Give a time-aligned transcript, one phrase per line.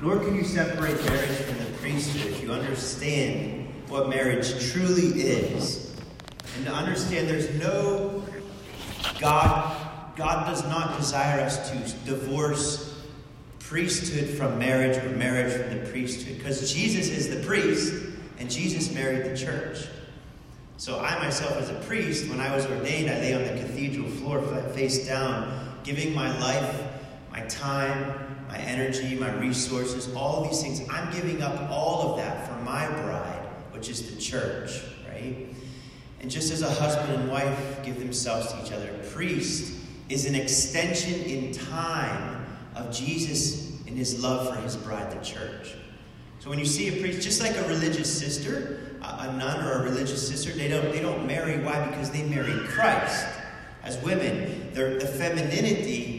[0.00, 5.94] Nor can you separate marriage from the priesthood if you understand what marriage truly is.
[6.56, 8.22] And to understand there's no
[9.20, 9.88] God
[10.18, 13.04] God does not desire us to divorce
[13.60, 17.94] priesthood from marriage or marriage from the priesthood because Jesus is the priest
[18.40, 19.86] and Jesus married the church.
[20.76, 24.08] So I myself as a priest when I was ordained I lay on the cathedral
[24.10, 24.40] floor
[24.74, 26.82] face down giving my life,
[27.30, 30.80] my time, my energy, my resources, all these things.
[30.90, 35.46] I'm giving up all of that for my bride, which is the church, right?
[36.20, 39.74] And just as a husband and wife give themselves to each other, priest
[40.08, 45.74] is an extension in time of Jesus in his love for his bride, the church.
[46.40, 49.82] So when you see a priest, just like a religious sister, a nun or a
[49.82, 51.62] religious sister, they don't, they don't marry.
[51.62, 51.84] Why?
[51.88, 53.26] Because they marry Christ.
[53.82, 56.17] As women, the femininity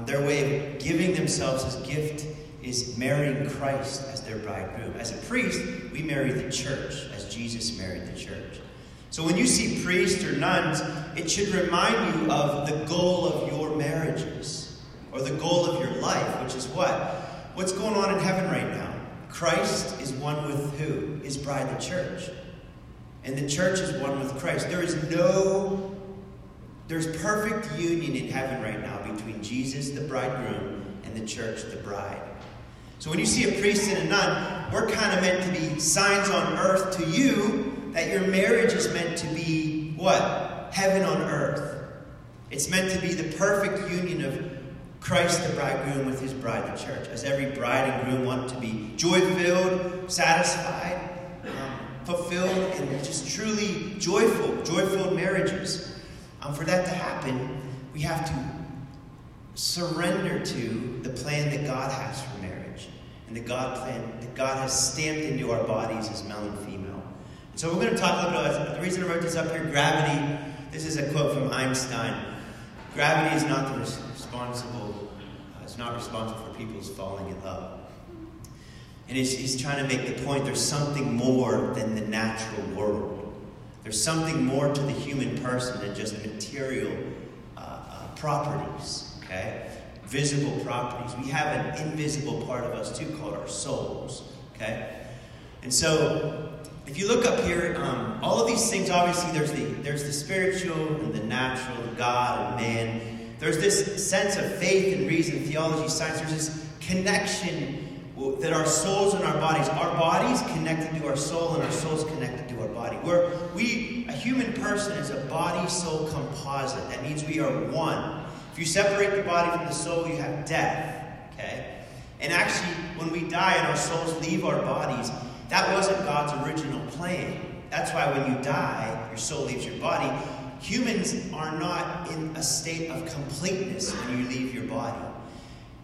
[0.00, 2.26] um, their way of giving themselves as gift
[2.62, 4.94] is marrying Christ as their bridegroom.
[4.98, 5.60] As a priest,
[5.92, 8.60] we marry the church as Jesus married the church.
[9.10, 10.80] So when you see priests or nuns,
[11.16, 14.80] it should remind you of the goal of your marriages
[15.12, 16.92] or the goal of your life, which is what?
[17.54, 18.94] What's going on in heaven right now?
[19.28, 21.16] Christ is one with who?
[21.24, 22.30] His bride, the church.
[23.24, 24.68] And the church is one with Christ.
[24.68, 25.89] There is no
[26.90, 31.76] there's perfect union in heaven right now between Jesus, the bridegroom, and the church, the
[31.76, 32.20] bride.
[32.98, 35.78] So when you see a priest and a nun, we're kind of meant to be
[35.78, 40.70] signs on earth to you that your marriage is meant to be what?
[40.72, 41.80] Heaven on earth.
[42.50, 44.50] It's meant to be the perfect union of
[44.98, 47.06] Christ, the bridegroom, with his bride, the church.
[47.06, 51.08] As every bride and groom want to be joy filled, satisfied,
[51.44, 55.89] um, fulfilled, and just truly joyful, joy filled marriages.
[56.42, 57.60] Um, for that to happen,
[57.92, 58.60] we have to
[59.54, 62.88] surrender to the plan that God has for marriage
[63.28, 67.02] and the God plan that God has stamped into our bodies as male and female.
[67.50, 69.36] And so we're going to talk a little bit about the reason I wrote this
[69.36, 70.38] up here gravity.
[70.70, 72.14] This is a quote from Einstein.
[72.94, 75.12] Gravity is not the responsible,
[75.56, 77.80] uh, it's not responsible for people's falling in love.
[79.08, 83.19] And he's, he's trying to make the point there's something more than the natural world.
[83.82, 86.92] There's something more to the human person than just material
[87.56, 89.70] uh, uh, properties, okay?
[90.04, 91.16] Visible properties.
[91.16, 94.96] We have an invisible part of us too called our souls, okay?
[95.62, 99.64] And so, if you look up here, um, all of these things, obviously, there's the,
[99.82, 103.34] there's the spiritual and the natural, the God and man.
[103.38, 106.18] There's this sense of faith and reason, theology, science.
[106.20, 107.89] There's this connection
[108.40, 112.04] that our souls and our bodies, our bodies connected to our soul and our souls
[112.04, 112.96] connected to our body.
[112.96, 116.86] Where we, a human person is a body-soul composite.
[116.90, 118.24] That means we are one.
[118.52, 121.32] If you separate the body from the soul, you have death.
[121.34, 121.78] Okay?
[122.20, 125.10] And actually, when we die and our souls leave our bodies,
[125.48, 127.40] that wasn't God's original plan.
[127.70, 130.10] That's why when you die, your soul leaves your body.
[130.60, 135.09] Humans are not in a state of completeness when you leave your body.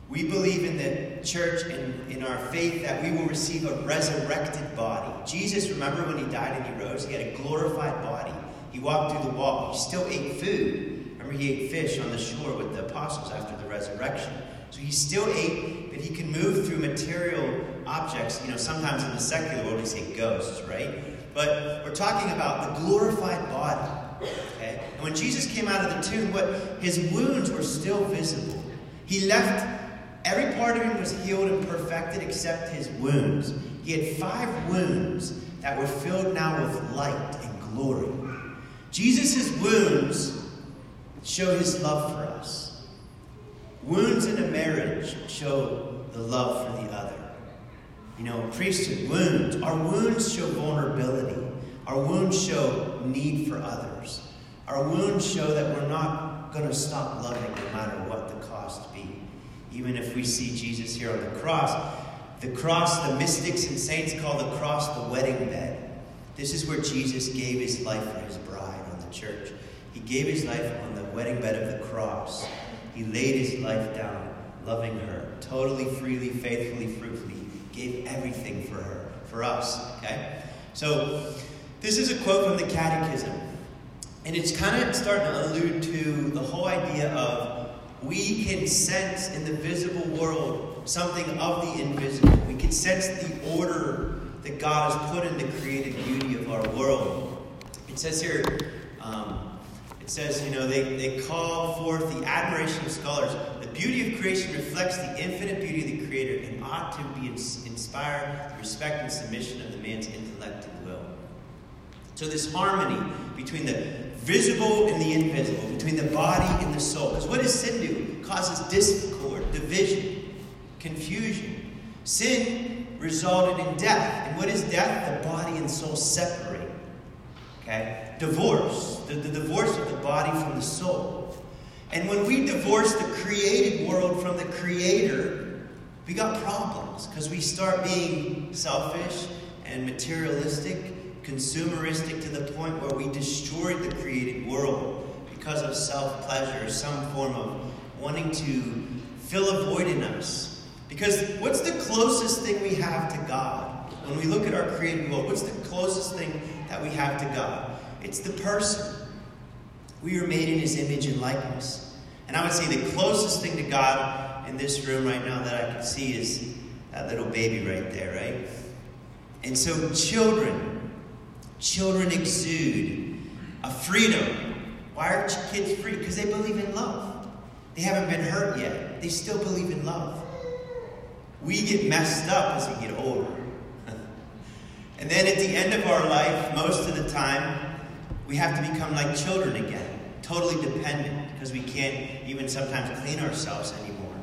[0.08, 4.76] We believe in the church and in our faith that we will receive a resurrected
[4.76, 5.12] body.
[5.28, 7.06] Jesus, remember when he died and he rose?
[7.06, 8.32] He had a glorified body.
[8.70, 9.72] He walked through the wall.
[9.72, 11.10] He still ate food.
[11.12, 14.32] Remember, he ate fish on the shore with the apostles after the resurrection.
[14.70, 18.40] So he still ate, but he can move through material objects.
[18.44, 21.34] You know, sometimes in the secular world we say ghosts, right?
[21.34, 23.90] But we're talking about the glorified body.
[24.56, 24.80] Okay?
[24.94, 28.62] And when Jesus came out of the tomb, what his wounds were still visible.
[29.06, 29.85] He left
[30.26, 33.54] Every part of him was healed and perfected except his wounds.
[33.84, 38.08] He had five wounds that were filled now with light and glory.
[38.90, 40.44] Jesus' wounds
[41.22, 42.88] show his love for us.
[43.84, 47.14] Wounds in a marriage show the love for the other.
[48.18, 49.62] You know, priesthood, wounds.
[49.62, 51.40] Our wounds show vulnerability.
[51.86, 54.26] Our wounds show need for others.
[54.66, 58.35] Our wounds show that we're not going to stop loving no matter what.
[59.76, 61.70] Even if we see Jesus here on the cross,
[62.40, 65.90] the cross, the mystics and saints call the cross the wedding bed.
[66.34, 69.52] This is where Jesus gave his life for his bride on the church.
[69.92, 72.46] He gave his life on the wedding bed of the cross.
[72.94, 74.34] He laid his life down,
[74.64, 77.34] loving her, totally, freely, faithfully, fruitfully.
[77.72, 79.78] Gave everything for her, for us.
[79.98, 80.42] Okay?
[80.72, 81.34] So,
[81.82, 83.38] this is a quote from the Catechism.
[84.24, 87.55] And it's kind of starting to allude to the whole idea of
[88.02, 92.36] we can sense in the visible world something of the invisible.
[92.46, 96.68] We can sense the order that God has put in the created beauty of our
[96.70, 97.44] world.
[97.88, 99.58] It says here, um,
[100.00, 104.20] it says, you know, they, they call forth the admiration of scholars, the beauty of
[104.20, 109.02] creation reflects the infinite beauty of the Creator and ought to be inspired the respect
[109.02, 110.68] and submission of the man's intellect.
[112.16, 113.74] So, this harmony between the
[114.16, 117.10] visible and the invisible, between the body and the soul.
[117.10, 118.18] Because what does sin do?
[118.18, 120.34] It causes discord, division,
[120.80, 121.78] confusion.
[122.04, 124.28] Sin resulted in death.
[124.28, 125.22] And what is death?
[125.22, 126.70] The body and soul separate.
[127.62, 128.14] Okay?
[128.18, 128.96] Divorce.
[129.08, 131.36] The, the divorce of the body from the soul.
[131.92, 135.68] And when we divorce the created world from the creator,
[136.06, 139.28] we got problems because we start being selfish
[139.66, 140.95] and materialistic,
[141.26, 145.02] consumeristic to the point where we destroyed the created world
[145.34, 148.62] because of self pleasure, or some form of wanting to
[149.18, 150.64] fill a void in us.
[150.88, 153.92] Because what's the closest thing we have to God?
[154.06, 157.26] When we look at our created world, what's the closest thing that we have to
[157.34, 157.72] God?
[158.02, 158.94] It's the person.
[160.02, 161.96] We are made in his image and likeness.
[162.28, 165.68] And I would say the closest thing to God in this room right now that
[165.68, 166.54] I can see is
[166.92, 168.48] that little baby right there, right?
[169.42, 170.75] And so, children,
[171.58, 173.18] children exude
[173.62, 174.54] a freedom.
[174.94, 175.96] Why aren't kids free?
[175.96, 177.28] Because they believe in love.
[177.74, 180.22] They haven't been hurt yet, they still believe in love.
[181.42, 183.30] We get messed up as we get older.
[184.98, 187.76] and then at the end of our life, most of the time,
[188.26, 193.20] we have to become like children again, totally dependent, because we can't even sometimes clean
[193.20, 194.14] ourselves anymore.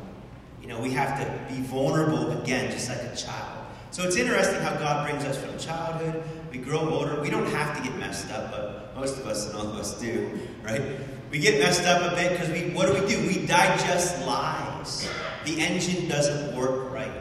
[0.59, 3.65] You know, we have to be vulnerable again, just like a child.
[3.91, 6.23] So it's interesting how God brings us from childhood.
[6.53, 7.19] We grow older.
[7.19, 9.99] We don't have to get messed up, but most of us and all of us
[9.99, 10.83] do, right?
[11.31, 13.19] We get messed up a bit because we what do we do?
[13.25, 15.09] We digest lies.
[15.45, 17.11] The engine doesn't work right.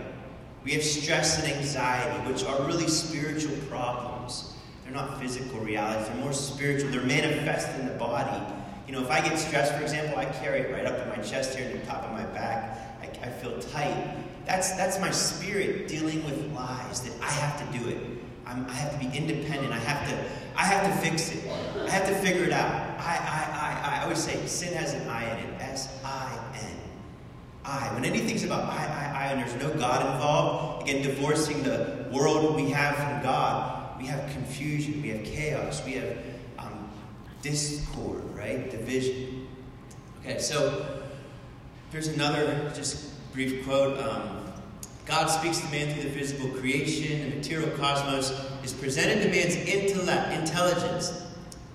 [0.65, 4.53] We have stress and anxiety, which are really spiritual problems.
[4.85, 6.91] They're not physical realities, they're more spiritual.
[6.91, 8.55] They're manifest in the body.
[8.87, 11.23] You know, if I get stressed, for example, I carry it right up to my
[11.25, 12.79] chest here and the top of my back.
[13.01, 14.15] I, I feel tight.
[14.45, 17.99] That's, that's my spirit dealing with lies that I have to do it.
[18.47, 19.73] I'm, i have to be independent.
[19.73, 20.17] I have to,
[20.57, 21.49] I have to fix it.
[21.49, 22.71] I have to figure it out.
[23.01, 25.61] I, I, I, I always say sin has an I in it.
[25.61, 26.77] S I N.
[27.65, 27.95] I.
[27.95, 32.57] When anything's about I, I, I, and there's no God involved, again, divorcing the world
[32.57, 36.17] we have from God, we have confusion, we have chaos, we have
[36.59, 36.91] um,
[37.41, 38.71] discord, right?
[38.71, 39.47] Division.
[40.21, 41.03] Okay, so
[41.91, 43.99] here's another just brief quote.
[43.99, 44.42] Um,
[45.05, 47.31] God speaks to man through the physical creation.
[47.31, 48.31] The material cosmos
[48.63, 51.27] is presented to man's intellect, intelligence,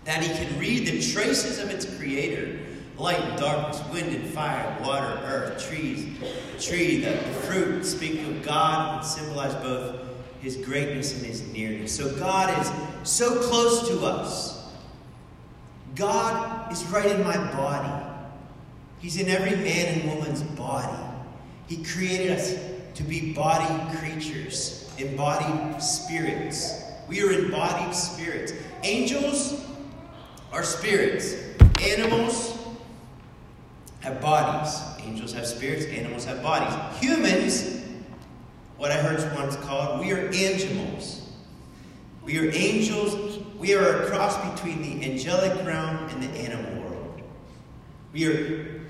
[0.05, 2.59] that he can read the traces of its creator
[2.97, 6.17] light and darkness, wind and fire, water, earth, trees.
[6.59, 10.01] Tree, the, the fruit speak of God and symbolize both
[10.41, 11.95] his greatness and his nearness.
[11.95, 12.71] So God is
[13.09, 14.71] so close to us.
[15.95, 18.05] God is right in my body.
[18.99, 20.97] He's in every man and woman's body.
[21.67, 22.55] He created us
[22.97, 26.81] to be body creatures, embodied spirits.
[27.07, 28.53] We are embodied spirits.
[28.81, 29.63] Angels
[30.51, 31.35] are spirits.
[31.79, 32.57] Animals
[33.99, 34.81] have bodies.
[35.05, 36.73] Angels have spirits, animals have bodies.
[36.99, 37.83] Humans,
[38.77, 41.29] what I heard once called, we are angels.
[42.23, 43.37] We are angels.
[43.59, 47.21] We are a cross between the angelic realm and the animal world.
[48.11, 48.81] We are,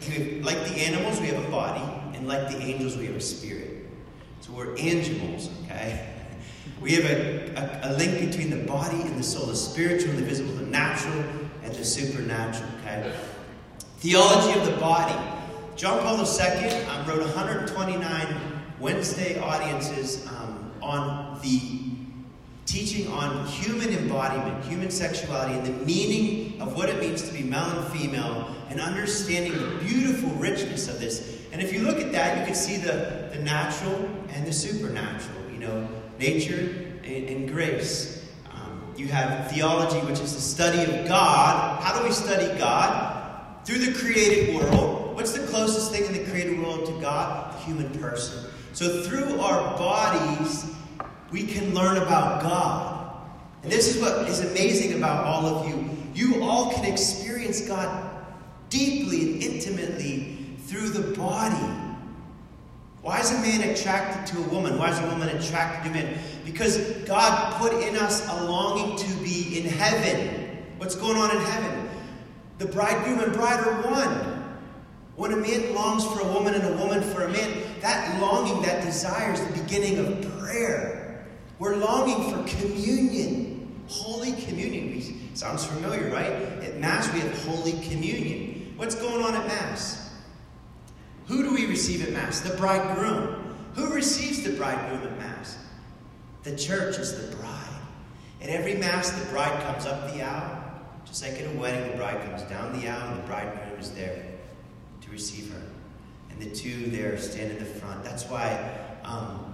[0.44, 1.84] like the animals, we have a body,
[2.18, 3.77] and like the angels, we have a spirit.
[4.42, 6.10] So we're angels, okay?
[6.82, 10.20] We have a, a, a link between the body and the soul, the spiritual and
[10.20, 11.24] the visible, the natural
[11.64, 13.12] and the supernatural, okay?
[13.98, 15.16] Theology of the body.
[15.76, 18.28] John Paul II um, wrote 129
[18.80, 21.97] Wednesday audiences um, on the
[22.78, 27.42] teaching on human embodiment, human sexuality, and the meaning of what it means to be
[27.42, 31.42] male and female, and understanding the beautiful richness of this.
[31.52, 35.52] And if you look at that, you can see the, the natural and the supernatural,
[35.52, 36.70] you know, nature
[37.04, 38.24] and, and grace.
[38.52, 41.82] Um, you have theology, which is the study of God.
[41.82, 43.66] How do we study God?
[43.66, 45.16] Through the created world.
[45.16, 47.56] What's the closest thing in the created world to God?
[47.56, 48.52] The human person.
[48.74, 50.77] So through our bodies,
[51.32, 52.98] we can learn about God.
[53.64, 55.90] And this is what is amazing about all of you.
[56.14, 58.10] You all can experience God
[58.70, 61.74] deeply and intimately through the body.
[63.02, 64.78] Why is a man attracted to a woman?
[64.78, 66.18] Why is a woman attracted to a man?
[66.44, 70.66] Because God put in us a longing to be in heaven.
[70.78, 71.90] What's going on in heaven?
[72.58, 74.38] The bridegroom and bride are one.
[75.16, 78.62] When a man longs for a woman and a woman for a man, that longing,
[78.64, 81.07] that desire is the beginning of prayer.
[81.60, 85.36] We're longing for communion, Holy Communion.
[85.36, 86.32] Sounds familiar, right?
[86.64, 88.74] At Mass, we have Holy Communion.
[88.78, 90.14] What's going on at Mass?
[91.26, 92.42] Who do we receive at Mass?
[92.42, 93.56] The bridegroom.
[93.76, 95.58] Who receives the bridegroom at Mass?
[96.44, 97.68] The church is the bride.
[98.42, 100.64] At every Mass, the bride comes up the aisle.
[101.06, 103.92] Just like at a wedding, the bride comes down the aisle and the bridegroom is
[103.92, 104.24] there
[105.02, 105.62] to receive her.
[106.30, 108.04] And the two there stand in the front.
[108.04, 109.47] That's why um,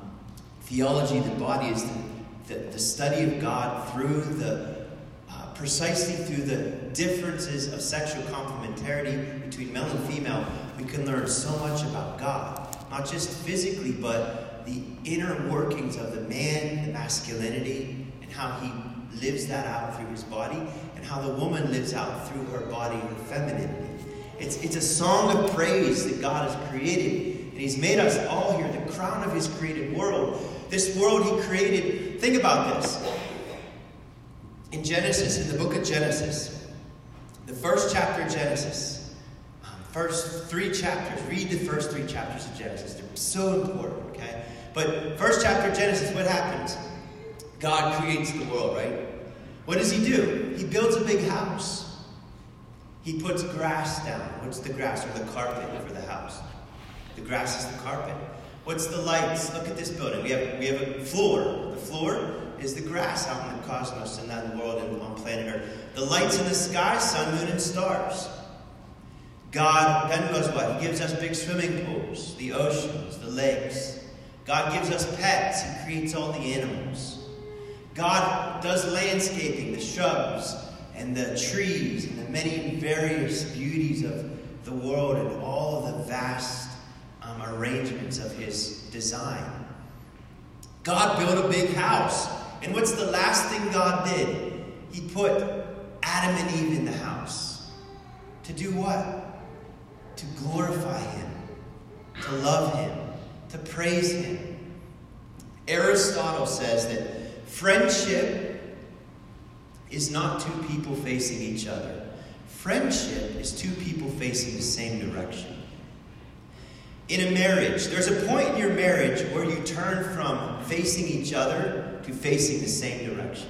[0.73, 1.99] theology of the body is the,
[2.47, 4.87] the, the study of God through the
[5.29, 10.43] uh, precisely through the differences of sexual complementarity between male and female,
[10.79, 12.75] we can learn so much about God.
[12.89, 18.71] Not just physically, but the inner workings of the man, the masculinity, and how he
[19.23, 20.57] lives that out through his body,
[20.95, 23.89] and how the woman lives out through her body, her femininity.
[24.39, 28.57] It's, it's a song of praise that God has created, and He's made us all
[28.57, 30.52] here, the crown of His created world.
[30.73, 32.97] This world He created, think about this
[34.71, 36.67] in Genesis, in the book of Genesis,
[37.45, 39.13] the first chapter of Genesis,
[39.63, 42.95] um, first three chapters, read the first three chapters of Genesis.
[42.95, 44.45] They're so important, okay?
[44.73, 46.75] But first chapter of Genesis, what happens?
[47.59, 49.05] God creates the world, right?
[49.65, 50.55] What does he do?
[50.57, 52.03] He builds a big house.
[53.03, 54.27] He puts grass down.
[54.41, 56.39] What's the grass or the carpet for the house?
[57.13, 58.15] The grass is the carpet.
[58.63, 59.53] What's the lights?
[59.53, 60.23] Look at this building.
[60.23, 61.71] We have we have a floor.
[61.71, 65.53] The floor is the grass out in the cosmos and that world and on planet
[65.53, 65.95] Earth.
[65.95, 68.29] The lights in the sky, sun, moon, and stars.
[69.51, 70.79] God then does what?
[70.79, 73.99] He gives us big swimming pools, the oceans, the lakes.
[74.45, 75.61] God gives us pets.
[75.61, 77.19] He creates all the animals.
[77.93, 80.55] God does landscaping, the shrubs
[80.95, 84.31] and the trees and the many various beauties of
[84.63, 86.72] the world and all of the vast
[87.45, 89.43] arrangements of his design.
[90.83, 92.27] God built a big house.
[92.61, 94.63] And what's the last thing God did?
[94.91, 95.43] He put
[96.03, 97.71] Adam and Eve in the house.
[98.43, 99.41] To do what?
[100.17, 101.31] To glorify Him,
[102.21, 102.97] to love Him,
[103.49, 104.57] to praise Him.
[105.67, 108.61] Aristotle says that friendship
[109.89, 112.05] is not two people facing each other.
[112.47, 115.62] Friendship is two people facing the same direction.
[117.09, 121.33] In a marriage, there's a point in your marriage where you turn from facing each
[121.33, 123.49] other to facing the same direction.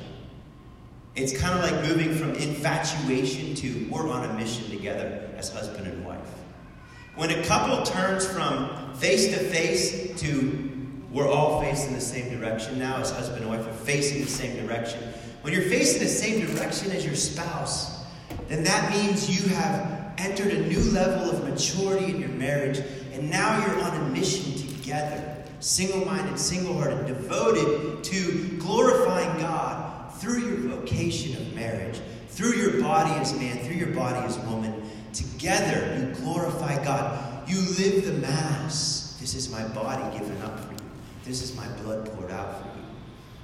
[1.15, 5.85] It's kind of like moving from infatuation to we're on a mission together as husband
[5.85, 6.17] and wife.
[7.15, 10.69] When a couple turns from face to face to
[11.11, 14.65] we're all facing the same direction now as husband and wife we're facing the same
[14.65, 14.99] direction.
[15.41, 18.03] When you're facing the same direction as your spouse,
[18.47, 22.81] then that means you have entered a new level of maturity in your marriage,
[23.13, 30.13] and now you're on a mission together single minded, single hearted, devoted to glorifying God
[30.15, 34.89] through your vocation of marriage, through your body as man, through your body as woman.
[35.13, 37.49] Together, you glorify God.
[37.49, 39.17] You live the Mass.
[39.21, 40.89] This is my body given up for you,
[41.23, 42.85] this is my blood poured out for you.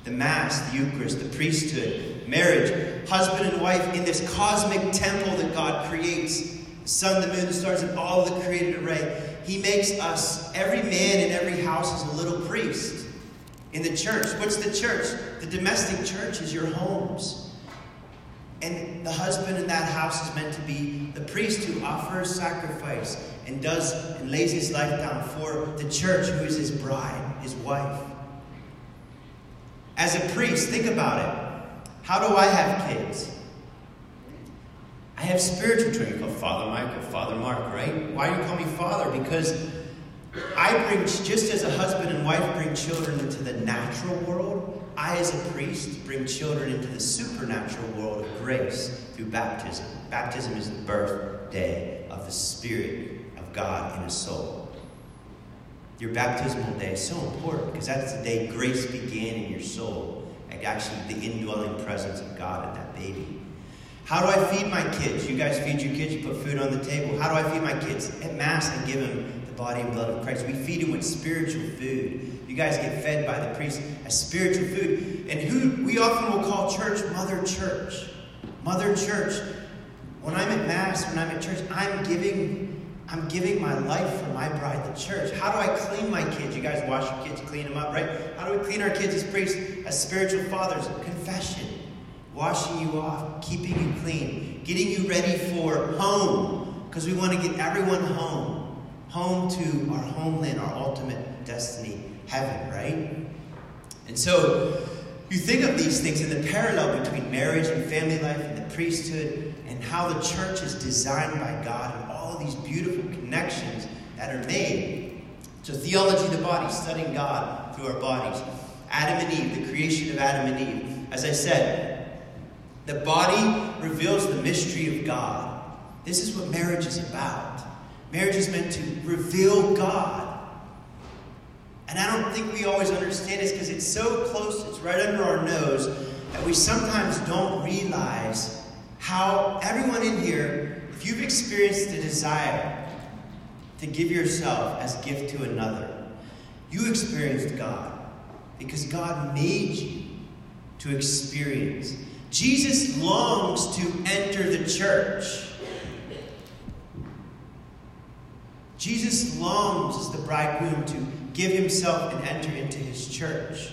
[0.03, 5.53] The Mass, the Eucharist, the priesthood, marriage, husband and wife in this cosmic temple that
[5.53, 6.41] God creates
[6.83, 9.28] the sun, the moon, the stars, and all the created array.
[9.49, 13.07] He makes us, every man in every house is a little priest.
[13.73, 15.07] In the church, what's the church?
[15.39, 17.51] The domestic church is your homes.
[18.61, 23.27] And the husband in that house is meant to be the priest who offers sacrifice
[23.47, 27.55] and does and lays his life down for the church, who is his bride, his
[27.55, 28.03] wife.
[29.97, 31.89] As a priest, think about it.
[32.03, 33.35] How do I have kids?
[35.19, 38.09] I have spiritual training called Father Michael, Father Mark, right?
[38.13, 39.11] Why do you call me Father?
[39.19, 39.69] Because
[40.55, 45.17] I bring, just as a husband and wife bring children into the natural world, I,
[45.17, 49.85] as a priest, bring children into the supernatural world of grace through baptism.
[50.09, 54.71] Baptism is the birthday of the Spirit of God in a soul.
[55.99, 60.33] Your baptismal day is so important because that's the day grace began in your soul,
[60.49, 63.38] like actually the indwelling presence of God in that baby.
[64.09, 65.29] How do I feed my kids?
[65.29, 67.15] You guys feed your kids, you put food on the table.
[67.19, 68.09] How do I feed my kids?
[68.21, 70.47] At Mass, I give them the body and blood of Christ.
[70.47, 72.39] We feed them with spiritual food.
[72.47, 75.27] You guys get fed by the priest as spiritual food.
[75.29, 78.09] And who we often will call church Mother Church.
[78.63, 79.39] Mother Church.
[80.23, 82.65] When I'm at Mass, when I'm at church, I'm giving
[83.09, 85.33] I'm giving my life for my bride, the church.
[85.33, 86.55] How do I clean my kids?
[86.55, 88.09] You guys wash your kids, clean them up, right?
[88.37, 90.87] How do we clean our kids as priests, as spiritual fathers?
[91.05, 91.68] Confession
[92.39, 97.37] washing you off, keeping you clean, getting you ready for home, because we want to
[97.37, 103.27] get everyone home, home to our homeland, our ultimate destiny, heaven, right?
[104.07, 104.87] And so
[105.29, 108.73] you think of these things in the parallel between marriage and family life and the
[108.73, 113.85] priesthood and how the church is designed by God and all of these beautiful connections
[114.15, 115.21] that are made.
[115.63, 118.41] So, theology of the body, studying God through our bodies.
[118.89, 121.07] Adam and Eve, the creation of Adam and Eve.
[121.11, 121.88] As I said,
[122.89, 125.61] the body reveals the mystery of God.
[126.05, 127.61] This is what marriage is about.
[128.11, 130.39] Marriage is meant to reveal God.
[131.87, 135.23] And I don't think we always understand this because it's so close, it's right under
[135.23, 135.85] our nose,
[136.31, 138.59] that we sometimes don't realize
[138.97, 142.89] how everyone in here, if you've experienced the desire
[143.81, 146.07] to give yourself as gift to another,
[146.71, 147.99] you experienced God
[148.57, 150.01] because God made you
[150.79, 151.95] to experience.
[152.31, 155.47] Jesus longs to enter the church.
[158.77, 160.95] Jesus longs as the bridegroom to
[161.33, 163.71] give himself and enter into his church.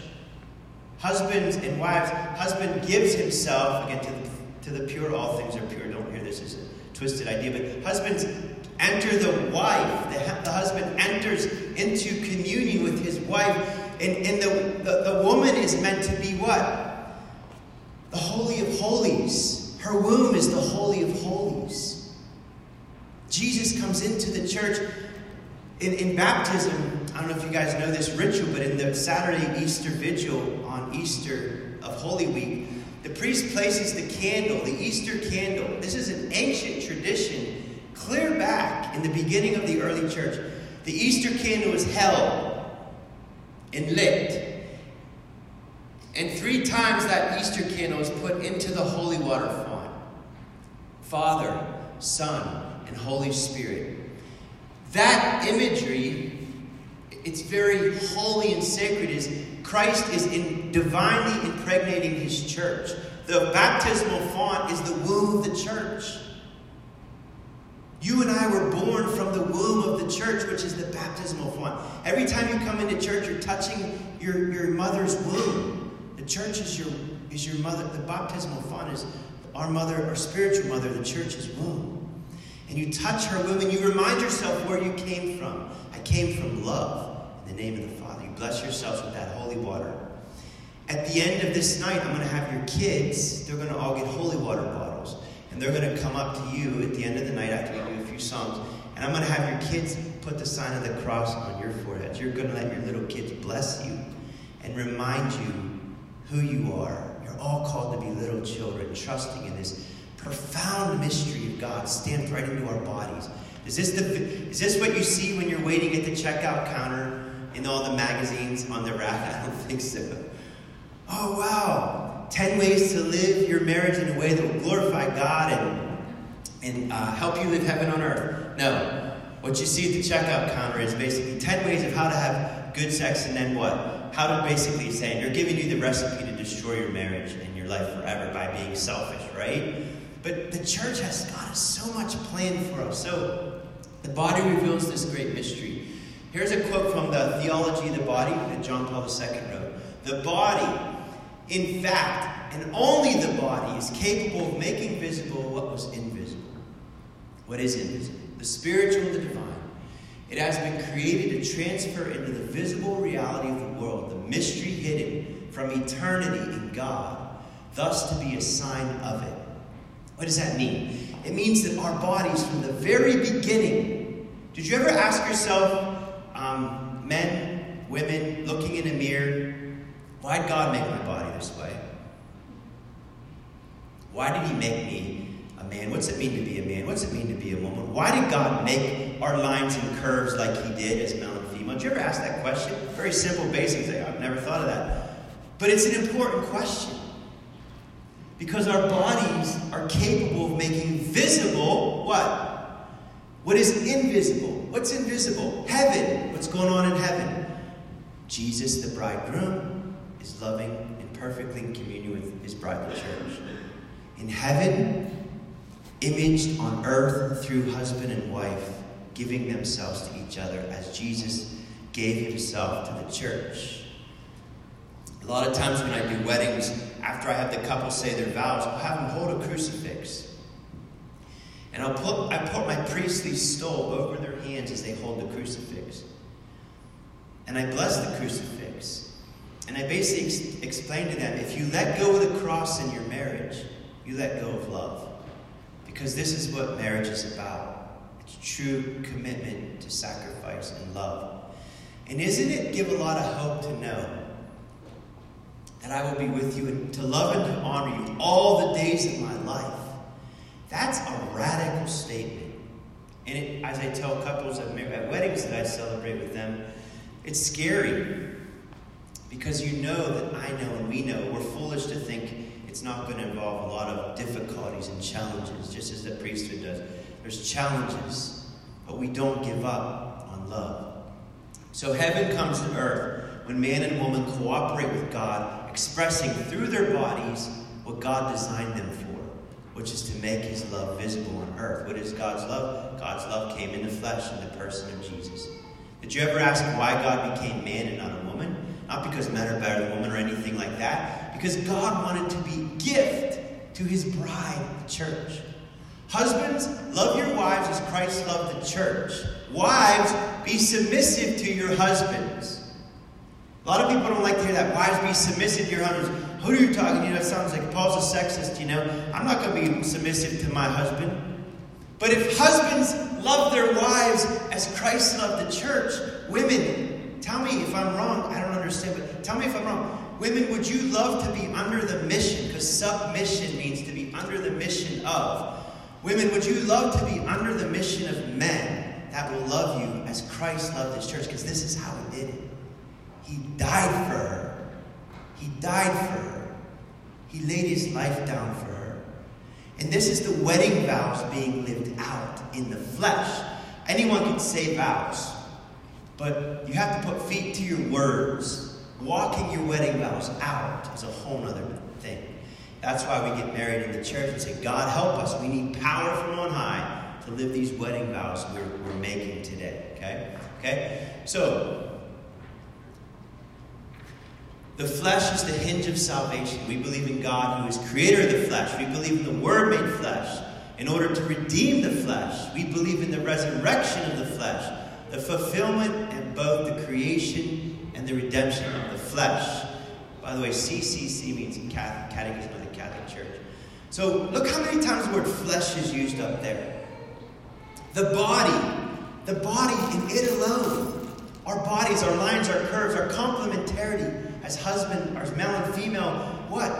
[0.98, 4.30] Husbands and wives, husband gives himself, again, to the,
[4.62, 5.86] to the pure, all things are pure.
[5.92, 8.24] Don't hear this as a twisted idea, but husbands
[8.80, 10.04] enter the wife.
[10.12, 13.56] The, the husband enters into communion with his wife.
[14.00, 16.85] And, and the, the, the woman is meant to be what?
[18.10, 19.76] The Holy of Holies.
[19.80, 22.12] Her womb is the Holy of Holies.
[23.30, 24.78] Jesus comes into the church
[25.80, 27.06] in, in baptism.
[27.14, 30.64] I don't know if you guys know this ritual, but in the Saturday Easter Vigil
[30.66, 32.68] on Easter of Holy Week,
[33.02, 35.80] the priest places the candle, the Easter candle.
[35.80, 40.38] This is an ancient tradition, clear back in the beginning of the early church.
[40.84, 42.64] The Easter candle is held
[43.72, 44.45] and lit.
[46.16, 49.90] And three times that Easter candle is put into the holy water font
[51.02, 51.64] Father,
[51.98, 53.98] Son, and Holy Spirit.
[54.92, 56.36] That imagery
[57.26, 62.92] it's very holy and sacred is Christ is in divinely impregnating his church.
[63.26, 66.18] The baptismal font is the womb of the church.
[68.00, 71.50] You and I were born from the womb of the church, which is the baptismal
[71.50, 71.80] font.
[72.04, 75.75] Every time you come into church, you're touching your, your mother's womb.
[76.26, 76.88] Church is your,
[77.30, 77.84] is your mother.
[77.84, 79.06] The baptismal font is
[79.54, 81.92] our mother, our spiritual mother, the church's womb.
[82.68, 85.70] And you touch her womb and you remind yourself where you came from.
[85.92, 87.28] I came from love.
[87.46, 89.92] In the name of the Father, you bless yourselves with that holy water.
[90.88, 93.76] At the end of this night, I'm going to have your kids, they're going to
[93.76, 95.16] all get holy water bottles.
[95.50, 97.72] And they're going to come up to you at the end of the night after
[97.72, 98.58] we do a few songs.
[98.96, 101.70] And I'm going to have your kids put the sign of the cross on your
[101.70, 102.20] foreheads.
[102.20, 103.96] You're going to let your little kids bless you
[104.64, 105.75] and remind you
[106.30, 107.10] who you are.
[107.24, 109.86] You're all called to be little children, trusting in this
[110.16, 113.28] profound mystery of God stamped right into our bodies.
[113.66, 114.04] Is this, the,
[114.50, 117.96] is this what you see when you're waiting at the checkout counter in all the
[117.96, 119.34] magazines on the rack?
[119.42, 120.24] I don't think so.
[121.08, 122.26] Oh, wow.
[122.30, 125.98] 10 ways to live your marriage in a way that will glorify God and,
[126.62, 128.56] and uh, help you live heaven on earth.
[128.58, 129.16] No.
[129.42, 132.74] What you see at the checkout counter is basically 10 ways of how to have
[132.74, 133.95] good sex and then what?
[134.12, 137.66] How to basically say, they're giving you the recipe to destroy your marriage and your
[137.66, 139.84] life forever by being selfish, right?
[140.22, 143.02] But the church has got so much planned for us.
[143.02, 143.60] So
[144.02, 145.88] the body reveals this great mystery.
[146.32, 149.72] Here's a quote from the Theology of the Body that John Paul II wrote.
[150.04, 150.80] The body,
[151.48, 156.42] in fact, and only the body, is capable of making visible what was invisible.
[157.46, 158.20] What is invisible?
[158.38, 159.55] The spiritual and the divine.
[160.28, 164.72] It has been created to transfer into the visible reality of the world, the mystery
[164.72, 167.38] hidden from eternity in God,
[167.74, 169.38] thus to be a sign of it.
[170.16, 171.16] What does that mean?
[171.24, 176.02] It means that our bodies, from the very beginning, did you ever ask yourself,
[176.34, 179.54] um, men, women, looking in a mirror,
[180.22, 181.74] why'd God make my body this way?
[184.12, 185.25] Why did He make me
[185.68, 185.90] man?
[185.90, 186.86] What's it mean to be a man?
[186.86, 187.92] What's it mean to be a woman?
[187.92, 191.74] Why did God make our lines and curves like He did as male and female?
[191.74, 192.74] Did you ever ask that question?
[192.90, 194.04] Very simple, basic thing.
[194.04, 195.10] I've never thought of that.
[195.58, 196.98] But it's an important question.
[198.38, 202.46] Because our bodies are capable of making visible what?
[203.44, 204.66] What is invisible.
[204.70, 205.64] What's invisible?
[205.68, 206.32] Heaven.
[206.32, 207.46] What's going on in heaven?
[208.28, 213.40] Jesus, the bridegroom, is loving and perfectly in communion with his bride, the church.
[214.18, 215.25] In heaven,
[216.00, 218.70] imaged on earth through husband and wife,
[219.14, 221.54] giving themselves to each other as Jesus
[221.92, 223.84] gave himself to the church.
[225.22, 226.70] A lot of times when I do weddings,
[227.02, 230.34] after I have the couple say their vows, I'll have them hold a crucifix.
[231.72, 235.34] And I'll put, I put my priestly stole over their hands as they hold the
[235.34, 236.04] crucifix.
[237.46, 239.12] And I bless the crucifix.
[239.68, 242.92] And I basically ex- explain to them if you let go of the cross in
[242.92, 243.64] your marriage,
[244.04, 245.08] you let go of love.
[245.96, 251.54] Because this is what marriage is about it's true commitment to sacrifice and love.
[252.06, 254.06] And isn't it give a lot of hope to know
[255.80, 258.78] that I will be with you and to love and to honor you all the
[258.78, 259.80] days of my life?
[260.68, 262.56] That's a radical statement.
[263.26, 266.62] And it, as I tell couples at, at weddings that I celebrate with them,
[267.24, 268.34] it's scary
[269.30, 272.35] because you know that I know and we know we're foolish to think
[272.76, 276.62] it's not going to involve a lot of difficulties and challenges, just as the priesthood
[276.62, 276.82] does.
[277.22, 278.50] There's challenges,
[278.86, 280.98] but we don't give up on love.
[281.72, 286.92] So heaven comes to earth when man and woman cooperate with God, expressing through their
[286.92, 287.48] bodies
[287.84, 289.06] what God designed them for
[289.72, 291.86] which is to make his love visible on earth.
[291.86, 292.98] What is God's love?
[292.98, 295.48] God's love came in the flesh in the person of Jesus.
[296.00, 298.56] Did you ever ask why God became man and not a woman?
[298.88, 301.25] Not because men are better than women or anything like that.
[301.36, 305.40] Because God wanted to be gift to his bride, the church.
[306.08, 309.12] Husbands, love your wives as Christ loved the church.
[309.52, 310.12] Wives,
[310.44, 312.62] be submissive to your husbands.
[313.64, 314.74] A lot of people don't like to hear that.
[314.74, 316.44] Wives, be submissive to your husbands.
[316.44, 317.18] Who are you talking to?
[317.18, 318.80] It sounds like Paul's a sexist, you know.
[319.12, 321.12] I'm not going to be submissive to my husband.
[321.98, 322.94] But if husbands
[323.24, 325.92] love their wives as Christ loved the church,
[326.30, 328.32] women, tell me if I'm wrong.
[328.32, 329.95] I don't understand, but tell me if I'm wrong.
[330.18, 332.46] Women, would you love to be under the mission?
[332.46, 335.64] Because submission means to be under the mission of.
[336.02, 340.02] Women, would you love to be under the mission of men that will love you
[340.04, 341.26] as Christ loved his church?
[341.26, 342.40] Because this is how he did it.
[343.22, 344.68] He died for her.
[345.36, 346.56] He died for her.
[347.28, 349.02] He laid his life down for her.
[349.78, 353.42] And this is the wedding vows being lived out in the flesh.
[353.88, 355.32] Anyone can say vows,
[356.16, 358.65] but you have to put feet to your words.
[359.00, 361.66] Walking your wedding vows out is a whole other
[362.00, 362.22] thing.
[362.80, 365.38] That's why we get married in the church and say, God, help us.
[365.40, 369.92] We need power from on high to live these wedding vows we're, we're making today.
[369.96, 370.36] Okay?
[370.58, 371.08] Okay?
[371.24, 372.00] So,
[374.76, 376.60] the flesh is the hinge of salvation.
[376.68, 378.78] We believe in God who is creator of the flesh.
[378.78, 380.42] We believe in the Word made flesh
[380.78, 382.54] in order to redeem the flesh.
[382.54, 384.64] We believe in the resurrection of the flesh,
[385.10, 387.65] the fulfillment in both the creation
[388.06, 389.64] and the redemption of the flesh.
[390.22, 393.40] By the way, CCC means Catholic, Catechism of the Catholic Church.
[393.90, 396.84] So look how many times the word flesh is used up there.
[397.94, 398.86] The body,
[399.24, 400.92] the body in it alone.
[401.46, 406.10] Our bodies, our lines, our curves, our complementarity as husband, as male and female,
[406.48, 406.72] what?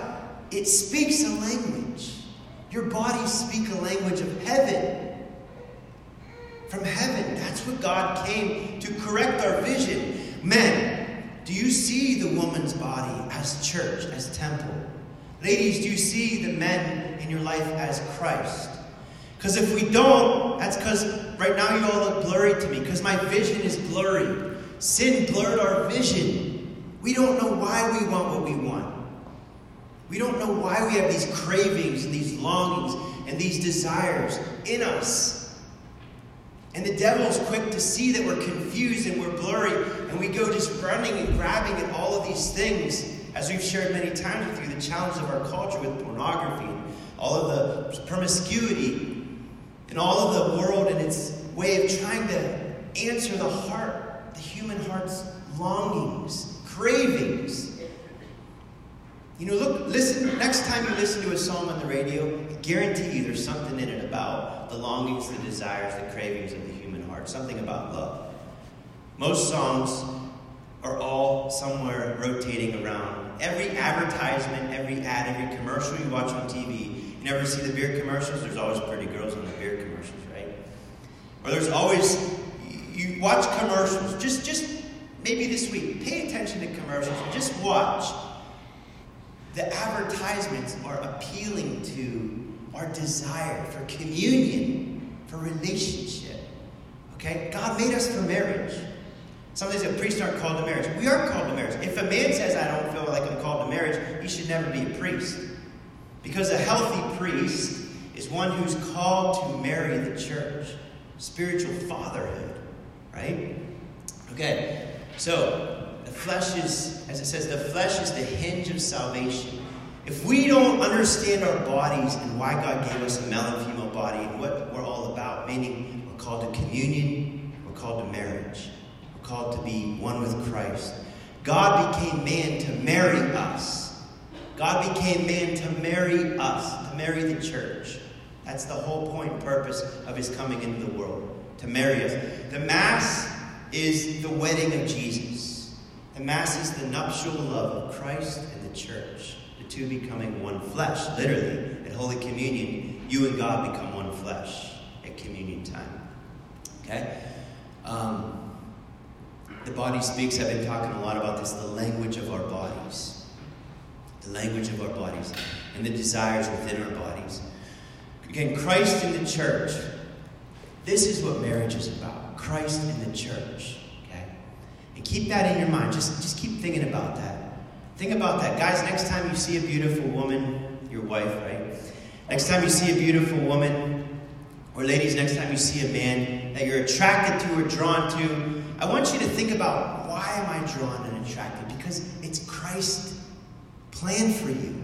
[0.50, 2.14] It speaks a language.
[2.70, 5.24] Your bodies speak a language of heaven.
[6.68, 7.34] From heaven.
[7.36, 10.16] That's what God came to correct our vision.
[10.42, 10.95] Men,
[11.46, 14.74] do you see the woman's body as church, as temple?
[15.42, 18.68] Ladies, do you see the men in your life as Christ?
[19.38, 21.04] Because if we don't, that's because
[21.38, 24.56] right now you all look blurry to me, because my vision is blurry.
[24.80, 26.84] Sin blurred our vision.
[27.00, 28.92] We don't know why we want what we want.
[30.08, 34.82] We don't know why we have these cravings and these longings and these desires in
[34.82, 35.46] us.
[36.74, 39.72] And the devil's quick to see that we're confused and we're blurry,
[40.10, 43.92] and we go just running and grabbing at all of these things, as we've shared
[43.92, 46.68] many times with you, the challenge of our culture with pornography,
[47.18, 49.26] all of the promiscuity,
[49.90, 54.40] and all of the world and its way of trying to answer the heart, the
[54.40, 55.24] human heart's
[55.58, 57.80] longings cravings.
[59.38, 62.52] You know, look, listen, next time you listen to a song on the radio, I
[62.60, 66.74] guarantee you there's something in it about the longings, the desires, the cravings of the
[66.74, 68.25] human heart, something about love.
[69.18, 70.04] Most songs
[70.82, 73.40] are all somewhere rotating around.
[73.40, 77.98] Every advertisement, every ad, every commercial you watch on TV, you never see the beer
[78.00, 80.54] commercials, there's always pretty girls on the beer commercials, right?
[81.44, 82.38] Or there's always,
[82.92, 84.84] you watch commercials, just, just
[85.24, 88.12] maybe this week, pay attention to commercials just watch.
[89.54, 96.38] The advertisements are appealing to our desire for communion, for relationship.
[97.14, 97.48] Okay?
[97.50, 98.74] God made us for marriage.
[99.56, 100.86] Somebody said priests aren't called to marriage.
[100.98, 101.74] We are called to marriage.
[101.82, 104.70] If a man says, I don't feel like I'm called to marriage, he should never
[104.70, 105.38] be a priest.
[106.22, 110.74] Because a healthy priest is one who's called to marry the church.
[111.16, 112.54] Spiritual fatherhood,
[113.14, 113.56] right?
[114.32, 119.64] Okay, so, the flesh is, as it says, the flesh is the hinge of salvation.
[120.04, 123.88] If we don't understand our bodies and why God gave us a male and female
[123.88, 128.68] body and what we're all about, meaning we're called to communion, we're called to marriage,
[129.26, 130.94] called to be one with Christ.
[131.42, 134.02] God became man to marry us.
[134.56, 137.98] God became man to marry us, to marry the church.
[138.44, 141.32] That's the whole point and purpose of his coming into the world.
[141.58, 142.12] to marry us.
[142.50, 143.32] The Mass
[143.72, 145.74] is the wedding of Jesus.
[146.14, 150.60] The Mass is the nuptial love of Christ and the church, the two becoming one
[150.60, 151.06] flesh.
[151.18, 154.72] Literally, at Holy Communion, you and God become one flesh
[155.04, 156.08] at communion time.
[156.84, 157.22] Okay?
[157.84, 158.45] Um,
[159.66, 160.38] the body speaks.
[160.38, 163.26] I've been talking a lot about this the language of our bodies.
[164.22, 165.32] The language of our bodies
[165.76, 167.42] and the desires within our bodies.
[168.28, 169.72] Again, Christ in the church.
[170.84, 172.36] This is what marriage is about.
[172.36, 173.78] Christ in the church.
[174.04, 174.24] Okay?
[174.94, 175.92] And keep that in your mind.
[175.92, 177.52] Just, just keep thinking about that.
[177.96, 178.58] Think about that.
[178.58, 181.74] Guys, next time you see a beautiful woman, your wife, right?
[182.30, 184.08] Next time you see a beautiful woman,
[184.76, 188.55] or ladies, next time you see a man that you're attracted to or drawn to,
[188.78, 191.74] I want you to think about why am I drawn and attracted?
[191.76, 193.18] Because it's Christ's
[193.90, 194.74] plan for you.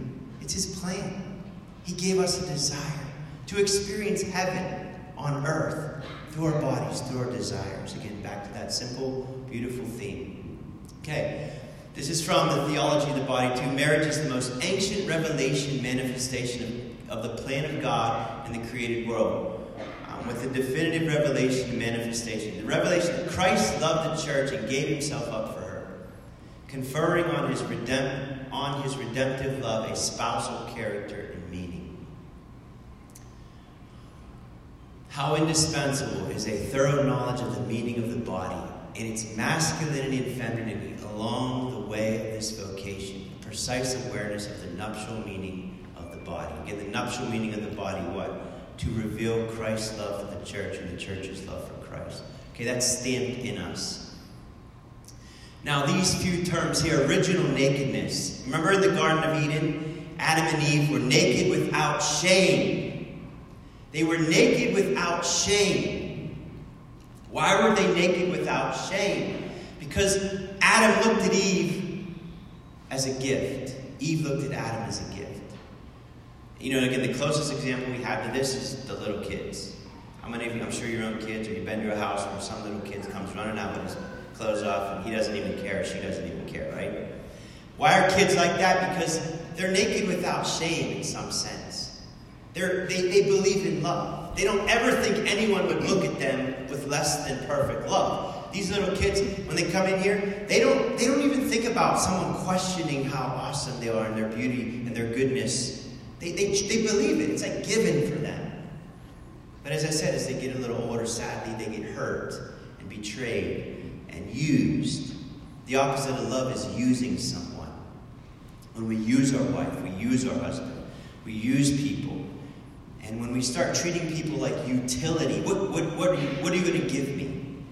[0.40, 1.42] It's his plan.
[1.84, 3.06] He gave us a desire
[3.48, 7.94] to experience heaven on earth through our bodies, through our desires.
[7.94, 10.58] Again, back to that simple, beautiful theme.
[11.02, 11.52] Okay,
[11.94, 13.70] this is from the Theology of the Body too.
[13.72, 18.68] Marriage is the most ancient revelation manifestation of, of the plan of God in the
[18.68, 19.51] created world
[20.26, 22.58] with the definitive revelation and manifestation.
[22.58, 25.86] The revelation that Christ loved the church and gave himself up for her,
[26.68, 32.06] conferring on his, redemp- on his redemptive love a spousal character and meaning.
[35.08, 40.24] How indispensable is a thorough knowledge of the meaning of the body and its masculinity
[40.24, 46.10] and femininity along the way of this vocation, precise awareness of the nuptial meaning of
[46.10, 46.54] the body.
[46.62, 48.51] Again, the nuptial meaning of the body, what?
[48.82, 52.22] To reveal Christ's love for the church and the church's love for Christ.
[52.52, 54.16] Okay, that's stamped in us.
[55.64, 58.42] Now, these few terms here original nakedness.
[58.44, 63.30] Remember in the Garden of Eden, Adam and Eve were naked without shame.
[63.92, 66.52] They were naked without shame.
[67.30, 69.50] Why were they naked without shame?
[69.78, 70.18] Because
[70.60, 72.06] Adam looked at Eve
[72.90, 75.11] as a gift, Eve looked at Adam as a gift.
[76.62, 79.74] You know, again, the closest example we have to this is the little kids.
[80.20, 82.24] How many of you, I'm sure your own kids, or you've been to a house
[82.24, 83.96] where some little kid comes running out with his
[84.34, 87.08] clothes off and he doesn't even care, she doesn't even care, right?
[87.78, 88.94] Why are kids like that?
[88.94, 92.00] Because they're naked without shame in some sense.
[92.54, 94.36] They're, they, they believe in love.
[94.36, 98.52] They don't ever think anyone would look at them with less than perfect love.
[98.52, 101.98] These little kids, when they come in here, they don't, they don't even think about
[101.98, 105.81] someone questioning how awesome they are and their beauty and their goodness
[106.22, 107.30] they, they, they believe it.
[107.30, 108.52] It's like given for them.
[109.64, 112.88] But as I said, as they get a little older, sadly, they get hurt and
[112.88, 115.16] betrayed and used.
[115.66, 117.72] The opposite of love is using someone.
[118.74, 120.72] When we use our wife, we use our husband,
[121.24, 122.24] we use people.
[123.02, 126.56] And when we start treating people like utility, what, what, what, are you, what are
[126.56, 127.64] you going to give me?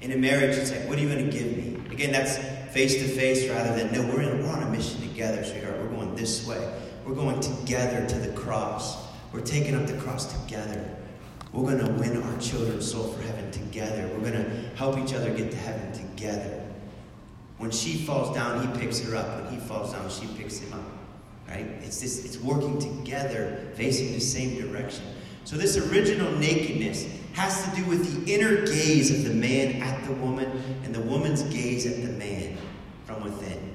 [0.00, 1.76] In a marriage, it's like, what are you going to give me?
[1.92, 2.38] Again, that's
[2.72, 5.78] face to face rather than, no, we're, in, we're on a mission together, sweetheart.
[5.78, 6.74] We're going this way.
[7.04, 9.06] We're going together to the cross.
[9.32, 10.88] We're taking up the cross together.
[11.52, 14.08] We're going to win our children's soul for heaven together.
[14.14, 16.62] We're going to help each other get to heaven together.
[17.58, 19.42] When she falls down, he picks her up.
[19.44, 20.84] When he falls down, she picks him up.
[21.48, 21.66] Right?
[21.82, 25.04] It's this it's working together, facing the same direction.
[25.44, 30.04] So this original nakedness has to do with the inner gaze of the man at
[30.04, 30.48] the woman
[30.84, 32.56] and the woman's gaze at the man
[33.04, 33.69] from within.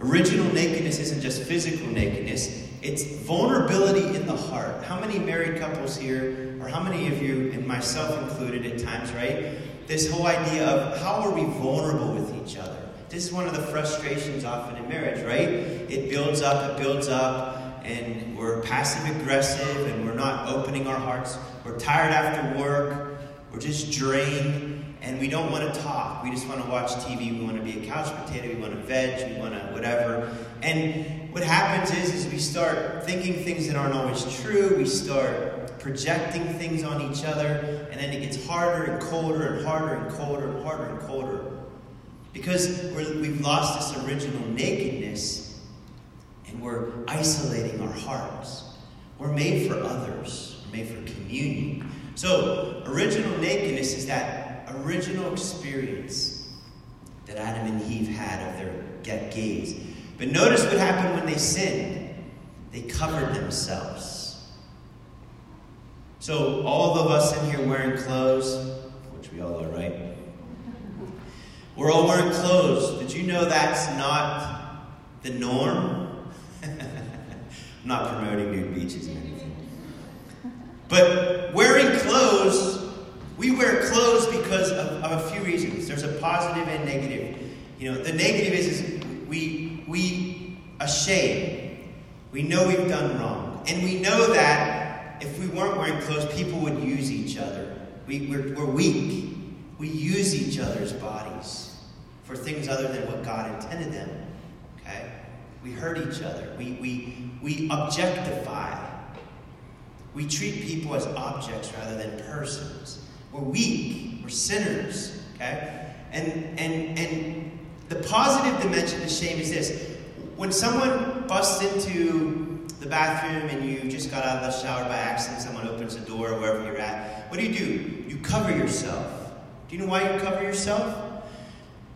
[0.00, 4.82] Original nakedness isn't just physical nakedness, it's vulnerability in the heart.
[4.84, 9.12] How many married couples here, or how many of you, and myself included at times,
[9.12, 9.56] right?
[9.86, 12.76] This whole idea of how are we vulnerable with each other?
[13.08, 15.48] This is one of the frustrations often in marriage, right?
[15.48, 20.98] It builds up, it builds up, and we're passive aggressive, and we're not opening our
[20.98, 21.38] hearts.
[21.64, 23.18] We're tired after work,
[23.52, 24.73] we're just drained,
[25.04, 26.24] and we don't want to talk.
[26.24, 27.38] We just want to watch TV.
[27.38, 28.48] We want to be a couch potato.
[28.48, 29.34] We want to veg.
[29.34, 30.34] We want to whatever.
[30.62, 34.76] And what happens is, is we start thinking things that aren't always true.
[34.76, 39.66] We start projecting things on each other, and then it gets harder and colder and
[39.66, 41.50] harder and colder and harder and colder
[42.32, 45.60] because we have lost this original nakedness,
[46.48, 48.64] and we're isolating our hearts.
[49.18, 50.62] We're made for others.
[50.66, 51.90] We're made for communion.
[52.16, 56.48] So, original nakedness is that original experience
[57.26, 59.80] that Adam and Eve had of their get gaze.
[60.18, 62.14] But notice what happened when they sinned.
[62.72, 64.24] They covered themselves.
[66.18, 68.56] So all of us in here wearing clothes,
[69.16, 69.94] which we all are, right?
[71.76, 72.98] We're all wearing clothes.
[73.00, 74.86] Did you know that's not
[75.22, 76.30] the norm?
[76.62, 76.78] I'm
[77.84, 79.54] not promoting nude beaches or anything.
[80.88, 82.83] But wearing clothes,
[83.36, 85.88] we wear clothes because of, of a few reasons.
[85.88, 87.40] There's a positive and negative.
[87.78, 91.78] You know, the negative is, is we we ashamed.
[92.32, 93.62] We know we've done wrong.
[93.66, 97.76] And we know that if we weren't wearing clothes, people would use each other.
[98.06, 99.36] We, we're, we're weak.
[99.78, 101.76] We use each other's bodies
[102.24, 104.10] for things other than what God intended them.
[104.80, 105.10] Okay?
[105.62, 106.52] We hurt each other.
[106.58, 108.90] We, we, we objectify.
[110.14, 113.03] We treat people as objects rather than persons.
[113.34, 114.20] We're weak.
[114.22, 115.20] We're sinners.
[115.34, 115.92] Okay?
[116.12, 119.98] And, and, and the positive dimension of shame is this.
[120.36, 124.96] When someone busts into the bathroom and you just got out of the shower by
[124.96, 128.04] accident, someone opens the door or wherever you're at, what do you do?
[128.08, 129.32] You cover yourself.
[129.68, 131.24] Do you know why you cover yourself?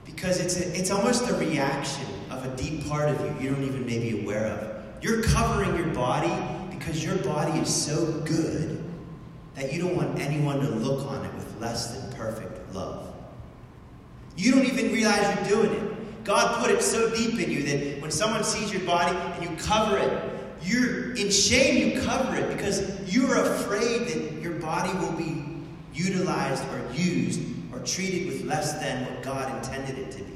[0.05, 3.65] Because it's, a, it's almost a reaction of a deep part of you you don't
[3.65, 5.05] even maybe aware of.
[5.05, 6.33] You're covering your body
[6.77, 8.78] because your body is so good
[9.59, 13.13] that you don't want anyone to look on it with less than perfect love.
[14.37, 16.25] You don't even realize you're doing it.
[16.25, 19.57] God put it so deep in you that when someone sees your body and you
[19.57, 20.31] cover it,
[20.63, 25.45] you're in shame, you cover it because you're afraid that your body will be
[25.93, 27.41] utilized or used
[27.73, 30.33] or treated with less than what God intended it to be.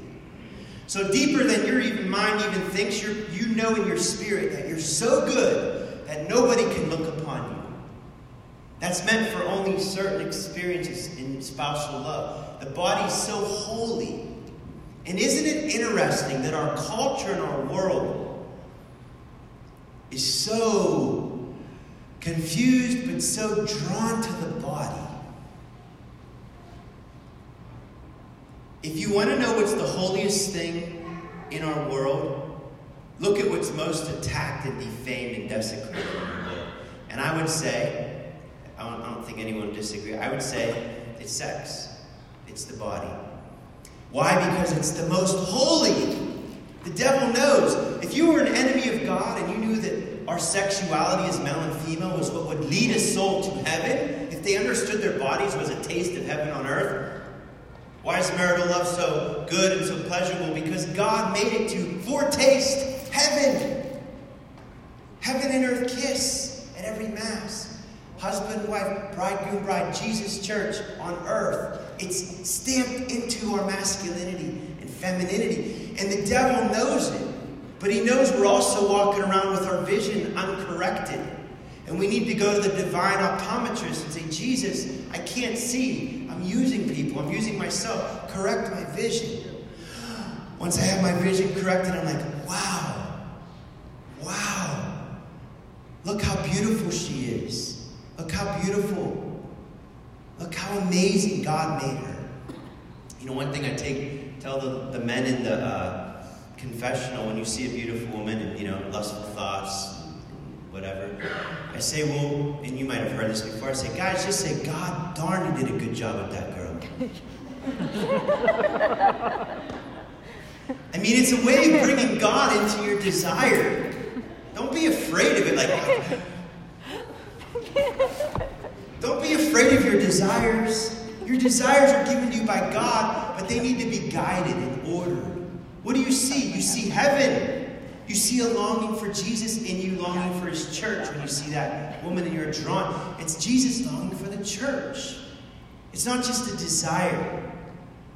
[0.87, 4.67] So deeper than your even mind even thinks, you you know in your spirit that
[4.67, 7.22] you're so good that nobody can look upon.
[8.83, 12.59] That's meant for only certain experiences in spousal love.
[12.59, 14.27] The body's so holy.
[15.05, 18.45] And isn't it interesting that our culture and our world
[20.11, 21.55] is so
[22.19, 25.01] confused but so drawn to the body?
[28.83, 32.61] If you want to know what's the holiest thing in our world,
[33.21, 36.67] look at what's most attacked and defamed and desecrated in the world.
[37.11, 38.09] And I would say,
[38.77, 41.89] I don't, I don't think anyone would disagree, I would say it's sex,
[42.47, 43.09] it's the body.
[44.11, 44.35] Why?
[44.35, 46.19] Because it's the most holy.
[46.83, 48.03] The devil knows.
[48.03, 51.59] If you were an enemy of God and you knew that our sexuality as male
[51.59, 55.55] and female was what would lead a soul to heaven, if they understood their bodies
[55.55, 57.23] was a taste of heaven on earth,
[58.03, 60.53] why is marital love so good and so pleasurable?
[60.53, 64.01] Because God made it to foretaste heaven.
[65.21, 67.62] Heaven and earth kiss at every Mass.
[68.23, 71.81] Husband, wife, bridegroom, bride, Jesus, church on earth.
[71.99, 75.93] It's stamped into our masculinity and femininity.
[75.99, 77.27] And the devil knows it.
[77.79, 81.19] But he knows we're also walking around with our vision uncorrected.
[81.87, 86.25] And we need to go to the divine optometrist and say, Jesus, I can't see.
[86.31, 88.31] I'm using people, I'm using myself.
[88.31, 89.65] Correct my vision.
[90.59, 93.25] Once I have my vision corrected, I'm like, wow,
[94.23, 95.07] wow.
[96.05, 97.72] Look how beautiful she is.
[98.17, 99.41] Look how beautiful.
[100.39, 102.29] Look how amazing God made her.
[103.19, 106.25] You know, one thing I take, tell the, the men in the uh,
[106.57, 110.03] confessional when you see a beautiful woman and, you know, lustful thoughts,
[110.71, 111.09] whatever.
[111.73, 114.63] I say, well, and you might have heard this before, I say, guys, just say,
[114.65, 116.63] God darn, you did a good job with that girl.
[120.93, 123.93] I mean, it's a way of bringing God into your desire.
[124.53, 125.55] Don't be afraid of it.
[125.55, 126.19] Like,
[128.99, 130.99] don't be afraid of your desires.
[131.25, 134.93] Your desires are given to you by God, but they need to be guided and
[134.93, 135.49] ordered.
[135.83, 136.51] What do you see?
[136.51, 137.79] You see heaven.
[138.07, 141.09] You see a longing for Jesus in you, longing for his church.
[141.09, 145.17] When you see that woman and you're drawn, it's Jesus longing for the church.
[145.93, 147.51] It's not just a desire.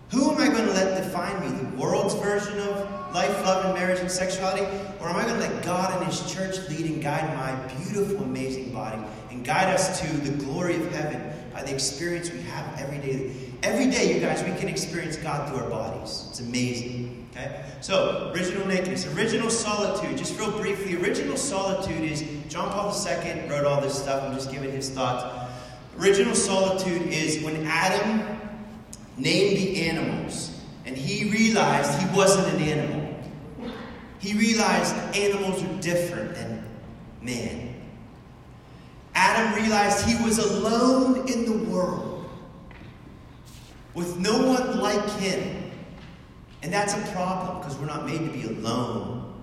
[0.09, 1.69] Who am I going to let define me?
[1.69, 4.65] The world's version of life, love, and marriage and sexuality?
[4.99, 8.23] Or am I going to let God and His church lead and guide my beautiful,
[8.23, 11.21] amazing body and guide us to the glory of heaven
[11.53, 13.31] by the experience we have every day?
[13.63, 16.27] Every day, you guys, we can experience God through our bodies.
[16.29, 17.27] It's amazing.
[17.31, 17.63] Okay?
[17.81, 20.17] So, original nakedness, original solitude.
[20.17, 24.23] Just real briefly, original solitude is John Paul II wrote all this stuff.
[24.23, 25.25] I'm just giving his thoughts.
[25.99, 28.39] Original solitude is when Adam
[29.17, 30.56] named the animals,
[30.87, 33.13] and he realized he wasn't an animal.
[34.19, 36.63] He realized animals are different than
[37.21, 37.75] man.
[39.13, 42.29] Adam realized he was alone in the world
[43.95, 45.71] with no one like him.
[46.63, 49.33] And that's a problem because we're not made to be alone.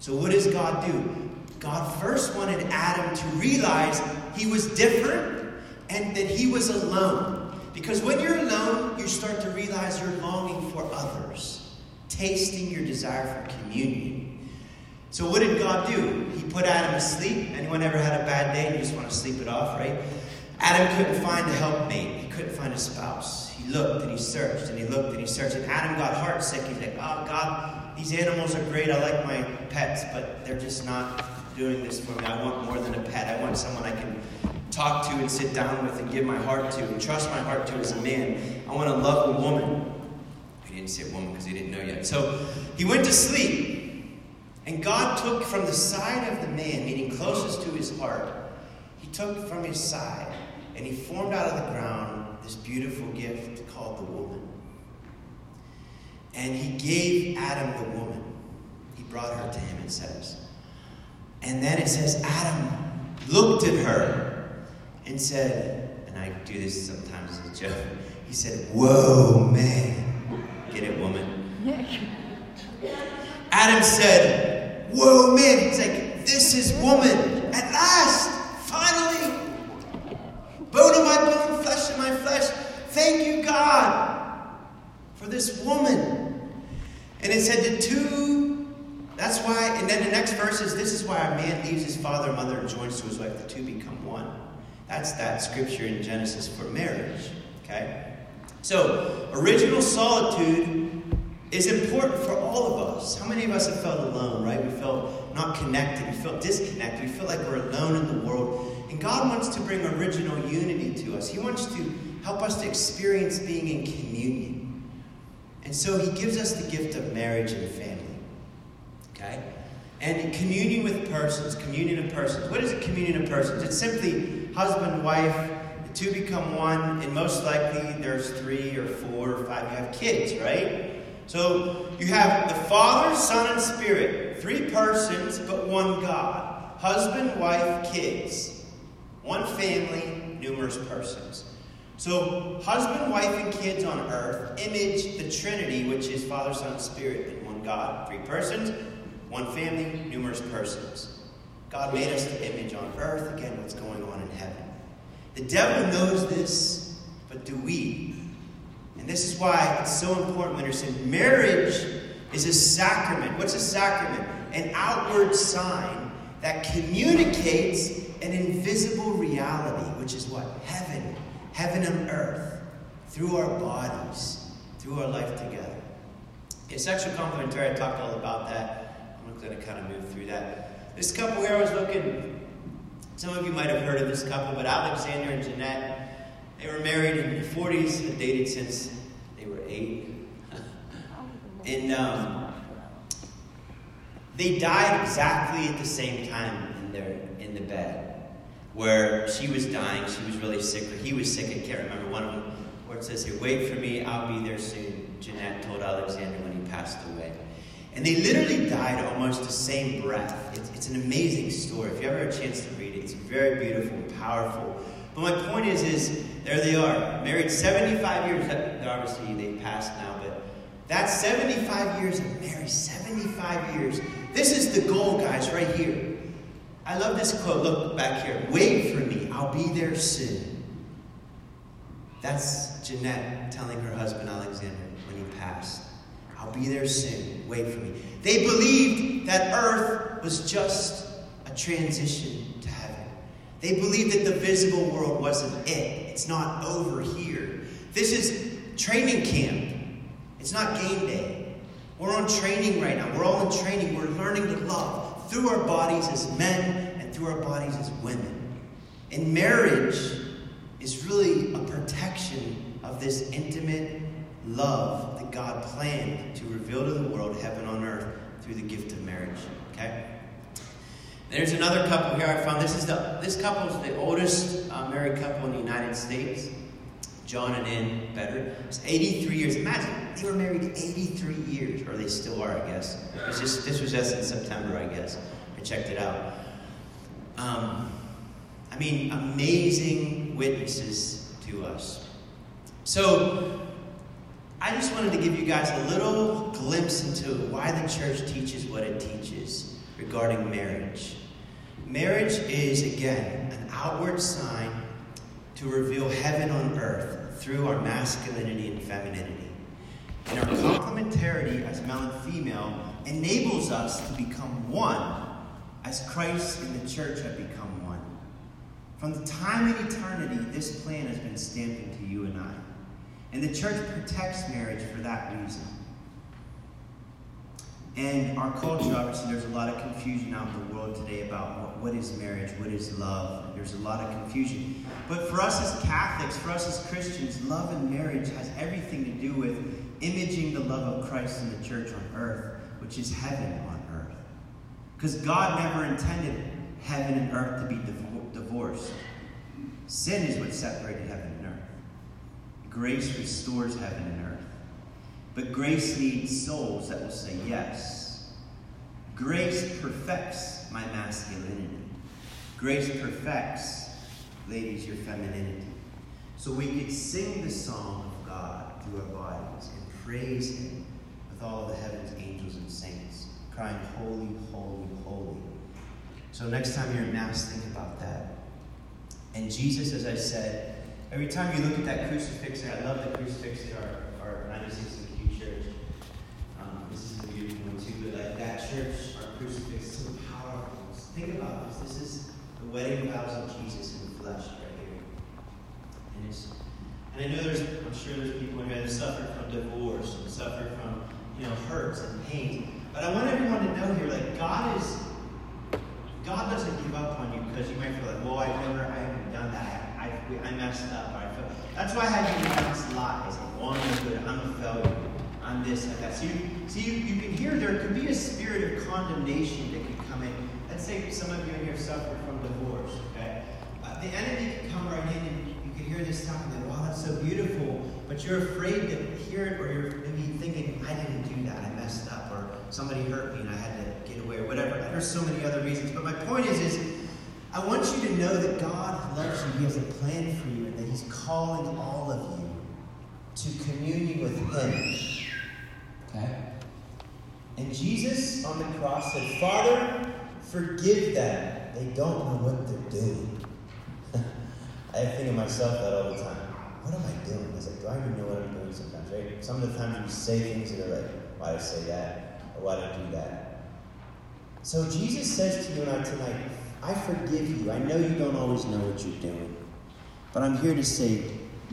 [0.00, 1.30] So, what does God do?
[1.60, 4.02] God first wanted Adam to realize
[4.36, 5.54] he was different
[5.88, 7.40] and that he was alone.
[7.74, 10.59] Because when you're alone, you start to realize you're longing
[10.92, 11.76] others,
[12.08, 14.48] tasting your desire for communion.
[15.10, 16.24] So what did God do?
[16.36, 17.50] He put Adam to sleep.
[17.50, 19.98] Anyone ever had a bad day and you just want to sleep it off, right?
[20.60, 22.16] Adam couldn't find a helpmate.
[22.16, 23.50] He couldn't find a spouse.
[23.50, 25.56] He looked and he searched and he looked and he searched.
[25.56, 26.66] And Adam got heartsick.
[26.68, 28.90] He's like, oh, God, these animals are great.
[28.90, 31.24] I like my pets, but they're just not
[31.56, 32.26] doing this for me.
[32.26, 33.36] I want more than a pet.
[33.36, 34.20] I want someone I can
[34.70, 37.66] talk to and sit down with and give my heart to and trust my heart
[37.68, 38.62] to as a man.
[38.68, 39.92] I want to love a woman.
[40.90, 42.06] Say woman because he didn't know yet.
[42.06, 43.78] So he went to sleep.
[44.66, 48.28] And God took from the side of the man, meaning closest to his heart,
[48.98, 50.32] he took from his side
[50.76, 54.48] and he formed out of the ground this beautiful gift called the woman.
[56.34, 58.22] And he gave Adam the woman.
[58.96, 60.36] He brought her to him, it says.
[61.42, 64.60] And then it says, Adam looked at her
[65.06, 67.84] and said, and I do this sometimes as a joke,
[68.26, 70.09] he said, Whoa, man.
[70.72, 71.26] Get it, woman?
[73.50, 75.58] Adam said, Whoa, man.
[75.58, 77.16] He's like, This is woman.
[77.52, 78.30] At last,
[78.68, 79.36] finally.
[80.70, 82.48] Bone of my bone, flesh of my flesh.
[82.90, 84.56] Thank you, God,
[85.14, 86.50] for this woman.
[87.22, 88.68] And it said the two,
[89.16, 91.96] that's why, and then the next verse is this is why a man leaves his
[91.96, 94.30] father and mother and joins to his wife, the two become one.
[94.88, 97.30] That's that scripture in Genesis for marriage.
[97.64, 98.09] Okay?
[98.62, 101.02] So, original solitude
[101.50, 103.18] is important for all of us.
[103.18, 104.62] How many of us have felt alone, right?
[104.62, 108.86] We felt not connected, we felt disconnected, we feel like we're alone in the world.
[108.90, 111.28] And God wants to bring original unity to us.
[111.28, 114.90] He wants to help us to experience being in communion.
[115.64, 118.18] And so He gives us the gift of marriage and family.
[119.16, 119.42] Okay?
[120.00, 122.50] And communion with persons, communion of persons.
[122.50, 123.62] What is a communion of persons?
[123.62, 125.50] It's simply husband, wife,
[125.94, 129.70] two become one, and most likely there's three or four or five.
[129.70, 130.96] You have kids, right?
[131.26, 134.38] So you have the Father, Son, and Spirit.
[134.42, 136.78] Three persons, but one God.
[136.78, 138.64] Husband, wife, kids.
[139.22, 141.44] One family, numerous persons.
[141.98, 146.80] So, husband, wife, and kids on earth image the Trinity, which is Father, Son, and
[146.80, 148.08] Spirit, in one God.
[148.08, 148.72] Three persons,
[149.28, 151.20] one family, numerous persons.
[151.68, 154.69] God made us to image on earth, again, what's going on in heaven.
[155.34, 158.14] The devil knows this, but do we?
[158.98, 161.74] And this is why it's so important understand marriage
[162.32, 163.38] is a sacrament.
[163.38, 164.28] What's a sacrament?
[164.52, 166.12] An outward sign
[166.42, 170.44] that communicates an invisible reality, which is what?
[170.64, 171.16] Heaven.
[171.52, 172.62] Heaven and earth.
[173.08, 174.50] Through our bodies.
[174.78, 175.76] Through our life together.
[176.68, 179.18] In sexual complementary, I talked all about that.
[179.26, 180.94] I'm going to kind of move through that.
[180.96, 182.39] This couple here, I was looking.
[183.20, 186.78] Some of you might have heard of this couple, but Alexander and Jeanette, they were
[186.78, 188.90] married in the 40s, and dated since
[189.38, 190.08] they were eight.
[191.66, 192.54] and um,
[194.38, 198.22] they died exactly at the same time in their in the bed
[198.72, 202.10] where she was dying, she was really sick, or he was sick, I can't remember
[202.10, 202.52] one of them,
[202.86, 206.52] where it says here, wait for me, I'll be there soon, Jeanette told Alexander when
[206.52, 207.34] he passed away.
[207.94, 210.56] And they literally died almost the same breath.
[210.56, 211.90] It's, it's an amazing story.
[211.90, 212.70] If you ever have a chance to
[213.00, 214.80] it's very beautiful and powerful.
[215.14, 218.44] But my point is, is there they are, married 75 years.
[218.86, 220.42] Obviously, they passed now, but
[220.88, 222.70] that's 75 years of marriage.
[222.70, 224.00] 75 years.
[224.32, 226.16] This is the goal, guys, right here.
[226.86, 227.62] I love this quote.
[227.62, 228.46] Look back here.
[228.50, 229.28] Wait for me.
[229.32, 230.64] I'll be there soon.
[232.22, 234.76] That's Jeanette telling her husband Alexander
[235.06, 235.82] when he passed.
[236.38, 237.46] I'll be there soon.
[237.48, 237.92] Wait for me.
[238.22, 241.06] They believed that earth was just
[241.46, 242.49] a transition.
[243.60, 246.08] They believed that the visible world wasn't it.
[246.08, 247.60] It's not over here.
[247.92, 249.76] This is training camp.
[250.38, 251.54] It's not game day.
[251.98, 253.14] We're on training right now.
[253.16, 253.94] We're all in training.
[253.94, 258.58] We're learning to love through our bodies as men and through our bodies as women.
[259.12, 259.96] And marriage
[260.80, 264.00] is really a protection of this intimate
[264.46, 268.06] love that God planned to reveal to the world heaven on earth
[268.40, 269.38] through the gift of marriage.
[269.72, 270.06] Okay?
[271.30, 272.60] There's another couple here I found.
[272.60, 276.48] This is the this couple is the oldest uh, married couple in the United States.
[277.24, 278.52] John and Ann Betar.
[278.64, 279.54] It's 83 years.
[279.54, 283.08] Imagine, they were married 83 years, or they still are, I guess.
[283.28, 285.16] It's just, this was just in September, I guess.
[285.56, 286.34] I checked it out.
[287.38, 287.92] Um,
[288.72, 292.08] I mean, amazing witnesses to us.
[292.82, 293.60] So,
[294.60, 298.64] I just wanted to give you guys a little glimpse into why the church teaches
[298.64, 301.16] what it teaches regarding marriage.
[301.86, 304.70] Marriage is, again, an outward sign
[305.56, 309.50] to reveal heaven on earth through our masculinity and femininity.
[310.26, 312.72] And our complementarity as male and female
[313.06, 315.26] enables us to become one
[315.84, 318.00] as Christ and the church have become one.
[318.98, 322.54] From the time in eternity, this plan has been stamped into you and I.
[323.32, 325.62] And the church protects marriage for that reason.
[328.00, 331.76] And our culture, obviously, there's a lot of confusion out in the world today about
[331.80, 333.54] what, is marriage, what is love.
[333.54, 334.86] There's a lot of confusion.
[335.06, 339.10] But for us as Catholics, for us as Christians, love and marriage has everything to
[339.10, 343.52] do with imaging the love of Christ in the church on earth, which is heaven
[343.68, 344.16] on earth.
[344.96, 346.42] Because God never intended
[346.82, 347.82] heaven and earth to be
[348.32, 348.92] divorced.
[349.88, 352.70] Sin is what separated heaven and earth.
[352.70, 354.39] Grace restores heaven and earth.
[355.34, 358.30] But grace needs souls that will say yes.
[359.14, 361.68] Grace perfects my masculinity.
[362.56, 363.90] Grace perfects,
[364.48, 365.66] ladies, your femininity.
[366.36, 370.84] So we could sing the song of God through our bodies and praise Him
[371.30, 375.40] with all the heavens, angels, and saints, crying, Holy, holy, holy.
[376.32, 378.36] So next time you're in Mass, think about that.
[379.34, 380.76] And Jesus, as I said,
[381.12, 384.99] every time you look at that crucifix, I love the crucifix in our, our 96
[388.70, 390.78] church, our crucifix, so powerful.
[391.14, 391.78] Think about this.
[391.90, 395.02] This is the wedding vows of Jesus in the flesh right here.
[396.16, 396.52] And, it's,
[397.16, 400.30] and I know there's, I'm sure there's people in here that suffer from divorce and
[400.30, 401.02] suffer from,
[401.38, 402.68] you know, hurts and pains.
[402.92, 404.98] But I want everyone to know here, like, God is,
[406.24, 408.98] God doesn't give up on you because you might feel like, well, I've never, I
[408.98, 409.96] haven't done that.
[409.98, 411.14] I, I, I messed up.
[411.14, 411.44] I feel,
[411.74, 413.36] that's why I had you renounce lies.
[413.36, 414.18] Like, I'm good.
[414.26, 415.09] I'm a failure
[415.50, 416.14] on this and that.
[416.14, 416.32] So you,
[416.68, 420.22] see, you, you can hear there could be a spirit of condemnation that could come
[420.22, 420.32] in.
[420.68, 423.42] Let's say some of you in here suffer from divorce, okay?
[423.84, 426.66] Uh, the enemy can come right in and you can hear this talk and think,
[426.66, 427.82] wow, that's so beautiful.
[428.06, 431.70] But you're afraid to hear it or you're maybe thinking, I didn't do that, I
[431.74, 434.78] messed up, or somebody hurt me and I had to get away, or whatever.
[434.78, 435.90] There's so many other reasons.
[435.90, 437.08] But my point is, is
[437.52, 439.50] I want you to know that God loves you.
[439.58, 442.50] He has a plan for you and that He's calling all of you
[443.34, 445.09] to communion with Him.
[446.14, 446.36] Okay?
[447.56, 451.74] And Jesus on the cross said, Father, forgive them.
[451.74, 453.44] They don't know what they're doing.
[454.94, 456.36] I think of myself that all the time.
[456.82, 457.52] What am I doing?
[457.56, 459.44] It's like, do I even know what I'm doing sometimes, right?
[459.44, 462.42] Some of the times you say things that are like, why did I say that?
[462.56, 463.60] Or why did I do that?
[464.62, 466.36] So Jesus says to you and I tonight,
[466.82, 467.70] I forgive you.
[467.70, 469.56] I know you don't always know what you're doing.
[470.32, 471.22] But I'm here to say,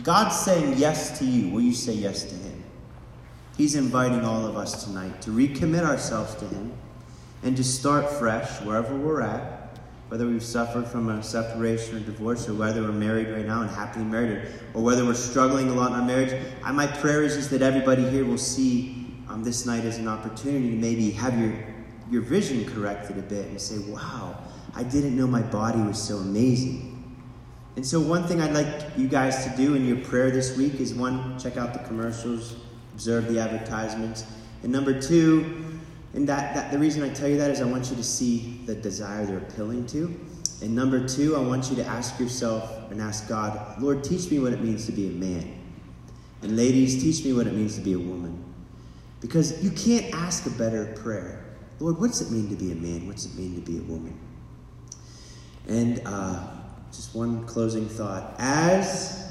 [0.04, 1.52] God's saying yes to you.
[1.52, 2.47] Will you say yes to Him?
[3.58, 6.72] He's inviting all of us tonight to recommit ourselves to Him
[7.41, 9.80] and to start fresh wherever we're at,
[10.10, 13.72] whether we've suffered from a separation or divorce, or whether we're married right now and
[13.72, 14.43] happily married,
[14.76, 16.39] or, whether we're struggling a lot in our marriage.
[16.64, 20.08] I, my prayer is, is that everybody here will see um, this night as an
[20.08, 21.53] opportunity to maybe have your,
[22.12, 24.38] your vision corrected a bit and say, wow,
[24.76, 26.93] I didn't know my body was so amazing.
[27.76, 30.76] And so, one thing I'd like you guys to do in your prayer this week
[30.76, 32.55] is one, check out the commercials
[32.98, 34.26] observe the advertisements.
[34.64, 35.80] And number two,
[36.16, 38.60] and that, that the reason I tell you that is I want you to see
[38.66, 40.20] the desire they're appealing to.
[40.64, 44.39] And number two, I want you to ask yourself and ask God, Lord, teach me
[44.39, 45.62] what it means to be a man.
[46.41, 48.43] And ladies, teach me what it means to be a woman.
[49.22, 51.45] Because you can't ask a better prayer.
[51.80, 53.06] Lord, what's it mean to be a man?
[53.06, 54.20] What's it mean to be a woman?
[55.68, 56.48] And uh,
[56.91, 58.34] just one closing thought.
[58.39, 59.27] As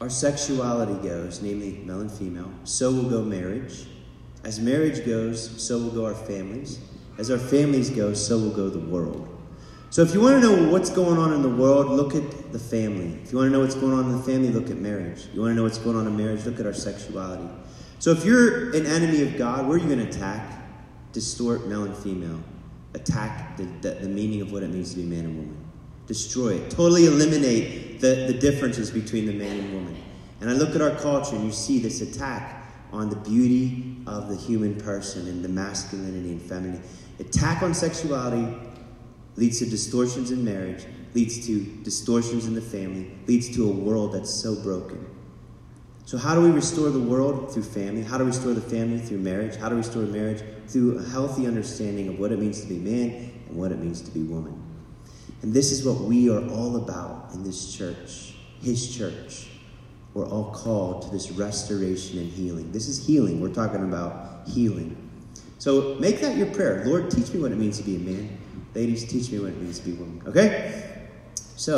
[0.00, 3.86] our sexuality goes, namely male and female, so will go marriage.
[4.44, 6.78] As marriage goes, so will go our families.
[7.18, 9.28] As our families go, so will go the world.
[9.90, 12.58] So if you want to know what's going on in the world, look at the
[12.58, 13.18] family.
[13.24, 15.26] If you want to know what's going on in the family, look at marriage.
[15.32, 17.48] You want to know what's going on in marriage, look at our sexuality.
[17.98, 20.62] So if you're an enemy of God, where are you going to attack?
[21.12, 22.38] Distort male and female.
[22.94, 25.57] Attack the, the, the meaning of what it means to be man and woman.
[26.08, 26.70] Destroy it.
[26.70, 30.02] Totally eliminate the, the differences between the man and woman.
[30.40, 34.28] And I look at our culture and you see this attack on the beauty of
[34.28, 36.88] the human person and the masculinity and femininity.
[37.20, 38.56] Attack on sexuality
[39.36, 44.14] leads to distortions in marriage, leads to distortions in the family, leads to a world
[44.14, 45.06] that's so broken.
[46.06, 47.52] So, how do we restore the world?
[47.52, 48.02] Through family.
[48.02, 48.98] How do we restore the family?
[48.98, 49.56] Through marriage.
[49.56, 50.42] How do we restore marriage?
[50.66, 54.00] Through a healthy understanding of what it means to be man and what it means
[54.00, 54.67] to be woman.
[55.42, 59.48] And this is what we are all about in this church, His church.
[60.14, 62.72] We're all called to this restoration and healing.
[62.72, 63.40] This is healing.
[63.40, 64.96] We're talking about healing.
[65.58, 66.84] So make that your prayer.
[66.86, 68.38] Lord, teach me what it means to be a man.
[68.74, 70.22] Ladies, teach me what it means to be a woman.
[70.26, 70.97] Okay?